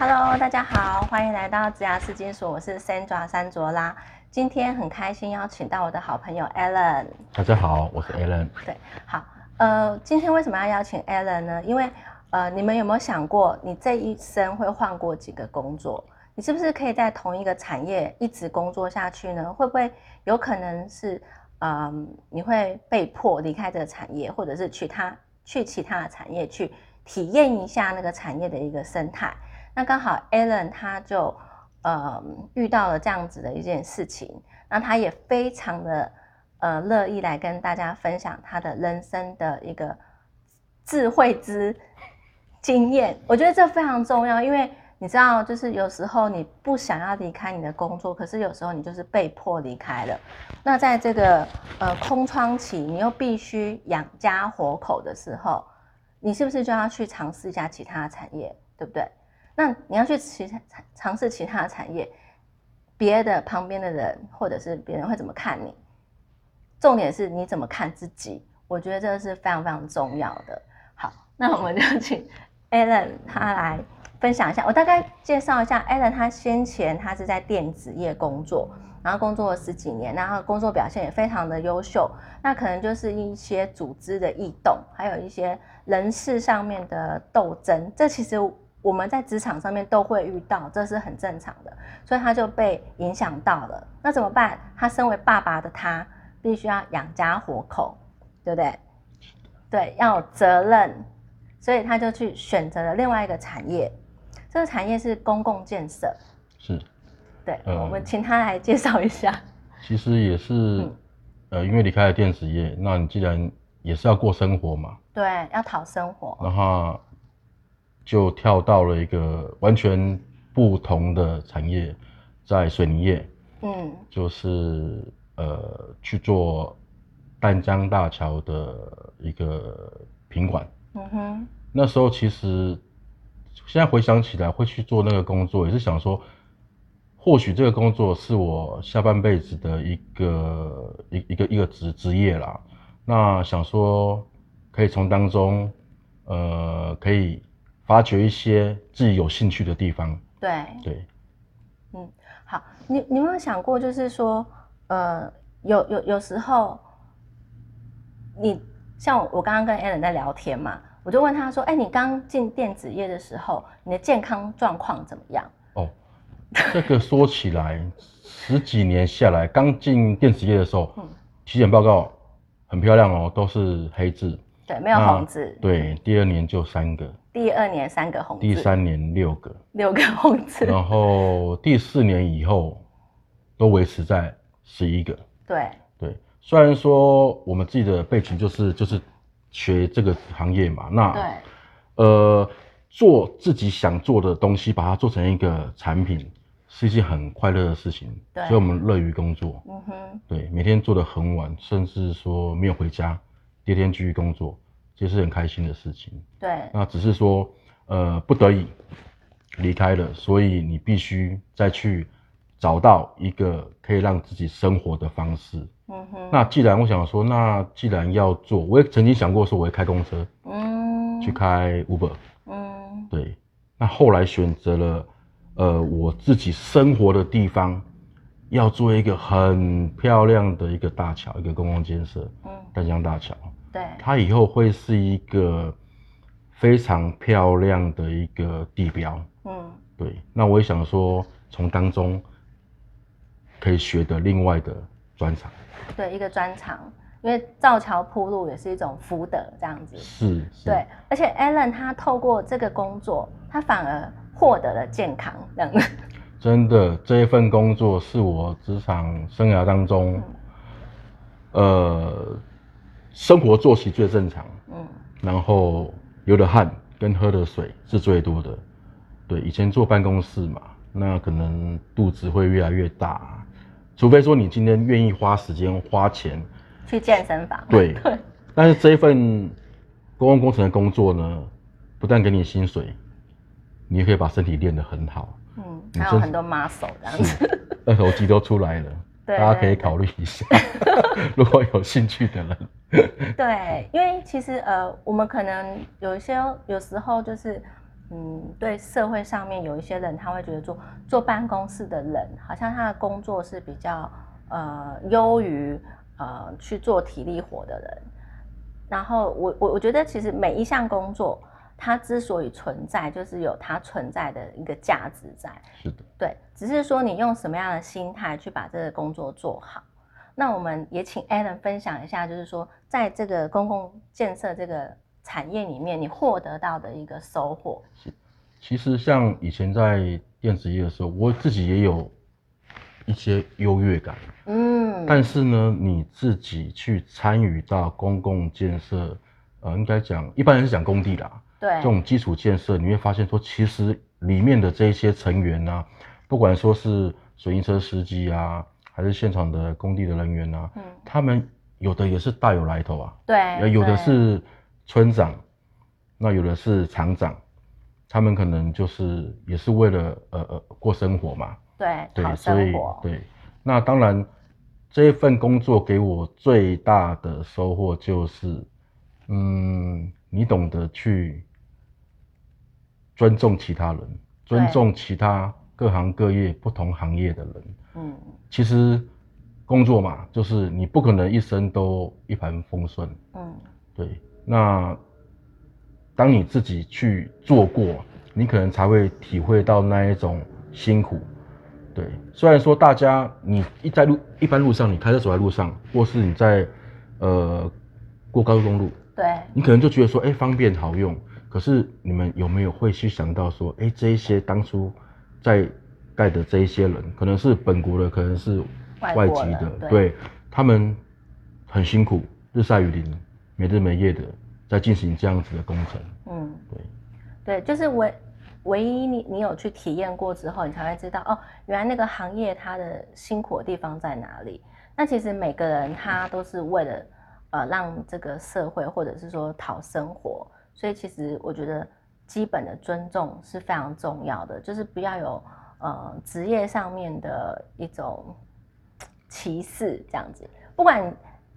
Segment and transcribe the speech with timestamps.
[0.00, 3.92] Hello，大家好，欢迎来到职涯试金所，我是 Sandra 山卓拉。
[4.30, 7.04] 今天很开心邀请到我的好朋友 Alan。
[7.34, 8.48] 大家好，我是 Alan。
[8.64, 9.24] 对，好，
[9.56, 11.62] 呃，今天为什么要邀请 Alan 呢？
[11.64, 11.90] 因为
[12.30, 16.04] 呃，你们有没有想过，你这一生会换过几个工作？
[16.36, 19.52] 你是不是可以在同一个产业一直工作下去呢？
[19.52, 19.92] 会不会
[20.22, 21.20] 有可能是，
[21.58, 25.12] 嗯，你会被迫离开这个产业，或者是去他
[25.44, 26.72] 去其他的产业去
[27.04, 29.34] 体验一下那个产业的一个生态？
[29.78, 31.32] 那刚好 Alan 他就
[31.82, 32.20] 呃
[32.54, 36.12] 遇到了这样子的一件事情，那他也非常的
[36.58, 39.96] 呃乐意来跟大家分享他的人生的一个
[40.84, 41.72] 智慧之
[42.60, 43.16] 经验。
[43.24, 50.20] 我觉得这非常重要，因为你知道，就是有时候你不想要离开你的工作，可是有时候你就是被迫离开了。
[50.64, 51.46] 那在这个
[51.78, 55.64] 呃空窗期，你又必须养家活口的时候，
[56.18, 59.08] 你是不是就要去尝试一下其他产业，对不对？
[59.58, 60.60] 那你要去其他
[60.94, 62.08] 尝试其他的产业，
[62.96, 65.74] 别的旁边的人或者是别人会怎么看你？
[66.78, 68.46] 重点是你怎么看自己？
[68.68, 70.62] 我觉得这个是非常非常重要的。
[70.94, 72.24] 好，那我们就请
[72.70, 73.80] Alan 他来
[74.20, 74.64] 分享一下。
[74.64, 78.70] 我大概介绍一下 Alan，他先前他是在电子业工作，
[79.02, 82.08] 然后工作了十几年，然后工作表现也非常的优秀。
[82.40, 88.36] 那可能就是一些组织的异动，还有一些人事上面的斗争，这其实。
[88.80, 93.86] 我们在职场上面都会遇到，这是很正常的，所以他就被影响到了。
[94.00, 94.58] 那怎么办？
[94.76, 96.06] 他身为爸爸的他，
[96.40, 97.98] 必须要养家活口，
[98.44, 98.78] 对不对？
[99.68, 100.94] 对，要有责任，
[101.60, 103.90] 所以他就去选择了另外一个产业。
[104.48, 106.14] 这个产业是公共建设。
[106.58, 106.80] 是。
[107.44, 109.34] 对，我们请他来介绍一下。
[109.82, 110.88] 其实也是，
[111.50, 113.50] 呃，因为离开了电子业，那你既然
[113.82, 114.96] 也是要过生活嘛。
[115.12, 116.38] 对，要讨生活。
[116.40, 116.98] 然后。
[118.08, 120.18] 就跳到了一个完全
[120.54, 121.94] 不同的产业，
[122.42, 123.28] 在水泥业，
[123.60, 126.74] 嗯，就是呃去做
[127.38, 129.92] 淡江大桥的一个
[130.26, 132.78] 品管，嗯哼，那时候其实
[133.66, 136.18] 现在回想起来会去做那个工作，也是想说，
[137.14, 142.58] 或许这个工作是我下半辈子的一个一一个一个职职业啦，
[143.04, 144.26] 那想说
[144.70, 145.70] 可以从当中，
[146.24, 147.42] 呃，可以。
[147.88, 150.20] 发掘一些自己有兴趣的地方。
[150.38, 151.06] 对对，
[151.94, 152.06] 嗯，
[152.44, 154.46] 好，你你有没有想过，就是说，
[154.88, 155.32] 呃，
[155.62, 156.78] 有有有时候，
[158.38, 158.60] 你
[158.98, 165.50] 像我刚刚跟 Alan 在聊天嘛，我就问他说，哎，你刚进电子业的时候，你的健康状况怎么样？
[165.72, 165.88] 哦，
[166.72, 171.08] 这个说起来，十几年下来，刚进电子业的时候，嗯，
[171.46, 172.12] 体检报告
[172.66, 174.38] 很漂亮哦，都是黑字。
[174.66, 175.56] 对，没有红字。
[175.62, 177.10] 对，第二年就三个。
[177.32, 178.42] 第二年三个红字。
[178.42, 179.54] 第三年六个。
[179.72, 180.64] 六个红字。
[180.64, 182.82] 然后第四年以后，
[183.56, 184.34] 都维持在
[184.64, 185.16] 十一个。
[185.46, 185.68] 对。
[185.98, 189.00] 对，虽然说我们自己的背景就是就是
[189.50, 191.22] 学这个行业嘛，那对，
[192.04, 192.50] 呃，
[192.88, 196.30] 做自己想做的东西，把它做成一个产品，
[196.66, 198.08] 是一件很快乐的事情。
[198.32, 198.44] 对。
[198.46, 199.62] 所以我们乐于工作。
[199.68, 200.20] 嗯哼。
[200.26, 203.18] 对，每天做的很晚，甚至说没有回家。
[203.64, 204.58] 第二天继续工作，
[204.98, 206.12] 其实是很开心的事情。
[206.40, 207.48] 对，那只是说，
[207.86, 208.66] 呃，不得已
[209.58, 212.04] 离开了，所以你必须再去
[212.58, 215.64] 找到一个可以让自己生活的方式。
[215.86, 216.28] 嗯哼。
[216.32, 222.10] 那既然我想说，那既然要做，我也曾经想过说，我会开公车，嗯，去开 Uber，
[222.46, 223.36] 嗯，对。
[223.78, 225.06] 那后来选择了，
[225.54, 227.80] 呃，我自己生活的地方。
[228.50, 233.36] 要做一个很漂亮的一个大桥，一个公共建设，嗯，淡江大桥，
[233.78, 235.72] 对，它以后会是一个
[236.50, 240.20] 非常漂亮的一个地标，嗯，对。
[240.32, 242.20] 那我也想说，从当中
[243.60, 244.74] 可以学的另外的
[245.16, 245.48] 专长，
[245.96, 246.80] 对，一个专长，
[247.22, 250.84] 因为造桥铺路也是一种福德，这样子，是，对。
[251.08, 255.78] 而且 Alan 他透过这个工作，他反而获得了健康，这样子。
[256.40, 260.20] 真的，这一份工作是我职场生涯当中，
[261.52, 262.36] 呃，
[263.18, 264.76] 生活作息最正常，嗯，
[265.20, 265.92] 然后
[266.26, 268.56] 流的汗跟喝的水是最多的。
[269.26, 270.62] 对，以前坐办公室嘛，
[270.92, 273.44] 那可能肚子会越来越大，
[273.96, 276.40] 除非说你今天愿意花时间花钱
[276.86, 277.60] 去健身房。
[277.68, 277.96] 对，
[278.54, 279.50] 但是这一份
[280.16, 281.42] 公共工程的工作呢，
[281.98, 282.94] 不但给你薪水，
[283.88, 285.36] 你也可以把身体练得很好。
[285.56, 288.90] 嗯还有很多 muscle 这样子，二头肌都出来了，
[289.36, 290.46] 大家可以考虑一下，
[291.36, 292.56] 如果有兴趣的人。
[293.36, 296.36] 对，因为其实呃，我们可能有一些
[296.66, 297.62] 有时候就是
[298.10, 304.10] 嗯，对社会上面有一些人，他会觉得做坐办公室的人，好像他的工作是比较
[304.48, 305.78] 呃优于
[306.16, 307.98] 呃去做体力活的人。
[308.88, 311.38] 然后我我我觉得其实每一项工作，
[311.78, 315.50] 它之所以存在，就是有它存在的一个价值在。
[315.80, 319.82] 是的，对，只是说你用什么样的心态去把这个工作做好。
[320.34, 324.94] 那我们也请 Alan 分享一下，就是说在这个公共建设这个。
[325.24, 328.10] 产业里面，你获得到的一个收获是，
[328.60, 332.10] 其实像以前在电子业的时候，我自己也有
[333.04, 334.16] 一些优越感，
[334.46, 339.18] 嗯，但是呢，你自己去参与到公共建设，
[339.60, 345.84] 呃，应该讲一般人是讲工地啦，对，这种基础建设，你会发现说，其实里面的这些成员呢，
[346.26, 354.42] 不管说是水泥车司机啊，还是现场的工地的人员啊，嗯，他们有的也是大有来头啊，对，有的是。
[354.90, 355.34] 村长，
[356.16, 357.36] 那有的是厂长，
[358.08, 361.54] 他们可能就是也是为了呃呃过生活嘛。
[361.76, 362.72] 对，对，所以
[363.02, 363.20] 对，
[363.62, 364.24] 那当然
[364.88, 368.66] 这一份工作给我最大的收获就是，
[369.26, 371.44] 嗯，你懂得去
[373.18, 374.00] 尊重其他人，
[374.46, 377.54] 尊重其他各行各业不同行业的人。
[377.96, 378.14] 嗯，
[378.48, 378.98] 其实
[379.66, 383.10] 工作嘛，就是你不可能一生都一帆风顺。
[383.34, 383.52] 嗯，
[383.92, 384.08] 对。
[384.44, 384.96] 那
[386.14, 387.84] 当你自己去做过，
[388.32, 390.40] 你可能才会体会到那一种
[390.72, 391.18] 辛苦。
[391.92, 396.64] 对，虽然说大家你一在路一般路上，你开车走在路上，或是你在
[397.18, 397.68] 呃
[398.30, 401.18] 过高速公路，对，你可能就觉得说，哎，方便好用。
[401.48, 404.92] 可是你们有没有会去想到说，哎，这一些当初
[405.42, 405.68] 在
[406.14, 408.62] 盖的这一些人，可能是本国的，可能是
[409.00, 410.14] 外籍的，对
[410.50, 410.96] 他们
[411.66, 412.22] 很辛苦，
[412.52, 413.18] 日晒雨淋。
[413.60, 414.22] 没日没夜的
[414.68, 416.80] 在进行这样子的工程，嗯，对，
[417.44, 418.14] 对，就是唯
[418.62, 421.36] 唯一你你有去体验过之后，你才会知道哦，
[421.66, 424.62] 原来那个行业它的辛苦的地方在哪里。
[424.96, 427.06] 那其实每个人他都是为了
[427.50, 430.46] 呃让这个社会或者是说讨生活，
[430.78, 431.86] 所以其实我觉得
[432.26, 435.42] 基本的尊重是非常重要的，就是不要有
[435.80, 438.36] 呃职业上面的一种
[439.28, 441.12] 歧视这样子，不管。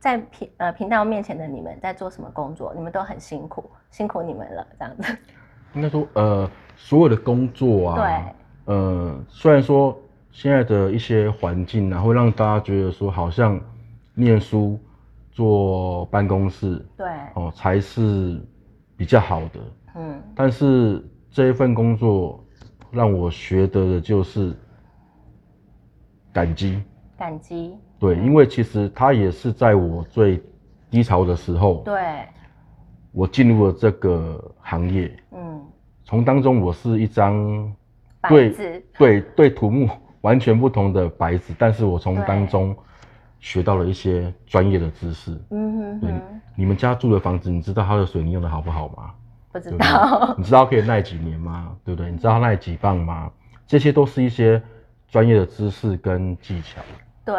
[0.00, 2.74] 在频呃频道面前的你们在做什么工作？
[2.74, 5.16] 你们都很辛苦，辛苦你们了，这样子。
[5.72, 9.98] 应该说，呃，所有的工作啊，对，呃，虽然说
[10.30, 13.58] 现在的一些环境啊，会让大家觉得说，好像
[14.12, 14.78] 念书、
[15.32, 18.38] 做办公室，对，哦，才是
[18.96, 19.60] 比较好的。
[19.96, 22.44] 嗯，但是这一份工作
[22.90, 24.54] 让我学得的就是
[26.32, 26.82] 感激，
[27.16, 27.76] 感激。
[27.98, 30.42] 对，因为其实他也是在我最
[30.90, 32.26] 低潮的时候，对，
[33.12, 35.64] 我进入了这个行业，嗯，
[36.04, 37.72] 从当中我是一张
[38.28, 38.54] 对
[38.98, 39.88] 对对土木
[40.20, 42.76] 完全不同的白纸，但是我从当中
[43.44, 49.14] 学到了一些专业的知识，嗯哼哼，你们家住的房子，你知道它的水泥用的好不好吗？
[49.52, 51.76] 不知道，你知道可以耐几年吗？
[51.84, 52.10] 对不对？
[52.10, 53.30] 你知道耐几磅吗？
[53.66, 54.60] 这些都是一些
[55.08, 56.80] 专业的知识跟技巧，
[57.22, 57.36] 对。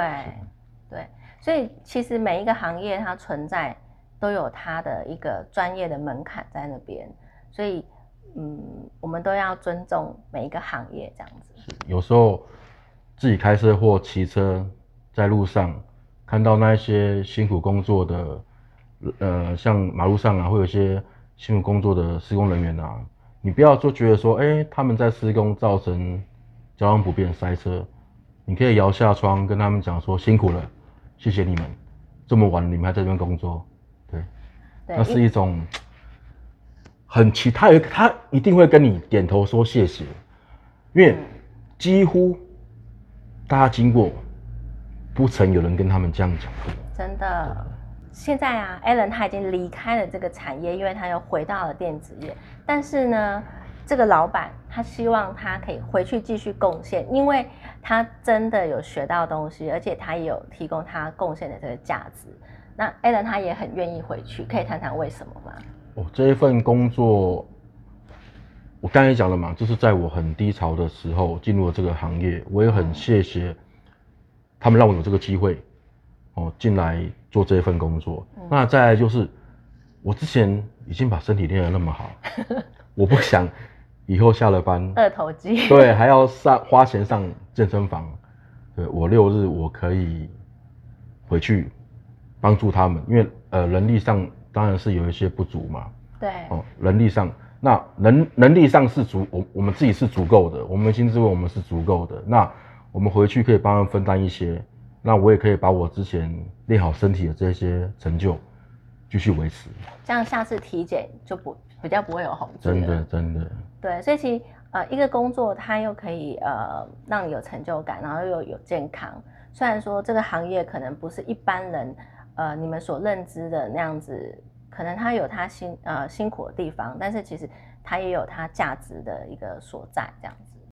[0.91, 1.07] 对，
[1.41, 3.75] 所以其实每一个行业它存在
[4.19, 7.09] 都有它的一个专业的门槛在那边，
[7.49, 7.83] 所以
[8.35, 8.61] 嗯，
[8.99, 11.75] 我们都要尊重每一个行业这样子。
[11.87, 12.45] 有时候
[13.17, 14.63] 自己开车或骑车
[15.11, 15.73] 在路上
[16.25, 18.43] 看到那一些辛苦工作的，
[19.19, 21.01] 呃，像马路上啊，会有一些
[21.37, 22.99] 辛苦工作的施工人员啊，
[23.41, 26.21] 你不要就觉得说，哎，他们在施工造成
[26.77, 27.85] 交通不便塞车，
[28.43, 30.69] 你可以摇下窗跟他们讲说辛苦了。
[31.17, 31.65] 谢谢你们，
[32.27, 33.65] 这么晚你们还在这边工作，
[34.11, 34.21] 对，
[34.87, 35.61] 那是一种
[37.05, 40.03] 很其他有他一定会跟你点头说谢谢，
[40.93, 41.15] 因为
[41.77, 42.37] 几乎
[43.47, 44.11] 大家经过，
[45.15, 46.71] 不曾有人跟他们这样讲过。
[46.95, 47.65] 真的，
[48.11, 53.43] 现在啊，Allen 他已经离开了这个产业，因为他又回到了电子业，但是呢。
[53.87, 57.45] 这个老板他希望他可以回去继续贡献，因为
[57.83, 62.27] 他真的有学到东西，而且他也有提供他贡献的这个价值。
[62.75, 65.53] 那 Alan 他也很愿意回去，可以谈谈为什么吗？
[65.93, 67.47] 哦，这一份工作，
[68.81, 73.55] 我刚才讲了嘛，就是在我很低潮的时候进入了这个行业，我也很谢谢
[74.65, 75.61] 他们让我有这个机会
[76.33, 78.25] 哦进来做这一份工作。
[78.49, 79.29] 那再来就是，
[80.01, 80.51] 我之前
[80.87, 82.09] 已经把身体练得那么好，
[82.95, 83.47] 我不想。
[84.07, 88.11] 以后下了班， 二头肌对，还要上花钱上健身房。
[88.75, 90.27] 对我六日我可以
[91.27, 91.69] 回去
[92.41, 95.85] 帮助他们，因为呃人力上当然是有一些不足嘛。
[96.19, 102.23] 对，哦人力上，那能能力上是足，我我们自己是足够的，我们薪资为我们是足够的。
[102.25, 102.51] 那
[102.95, 104.63] 我们回去可以帮他们分担一些，
[105.01, 106.33] 那我也可以把我之前
[106.67, 108.37] 练好身体的这些成就
[109.09, 109.69] 继续维持。
[110.05, 113.51] 这样下次体检就不比较不会有红字真的真的。
[113.81, 119.21] 对，所以其实呃一个工作它又可以呃让你有成就感，然后又有健康。
[119.51, 121.95] 虽然说这个行业可能不是一般人
[122.35, 124.41] 呃你们所认知的那样子。
[124.69, 127.49] 可能它有它辛呃辛苦的地方，但是其实
[127.81, 130.54] 它也有它价值的一个所在，这样子。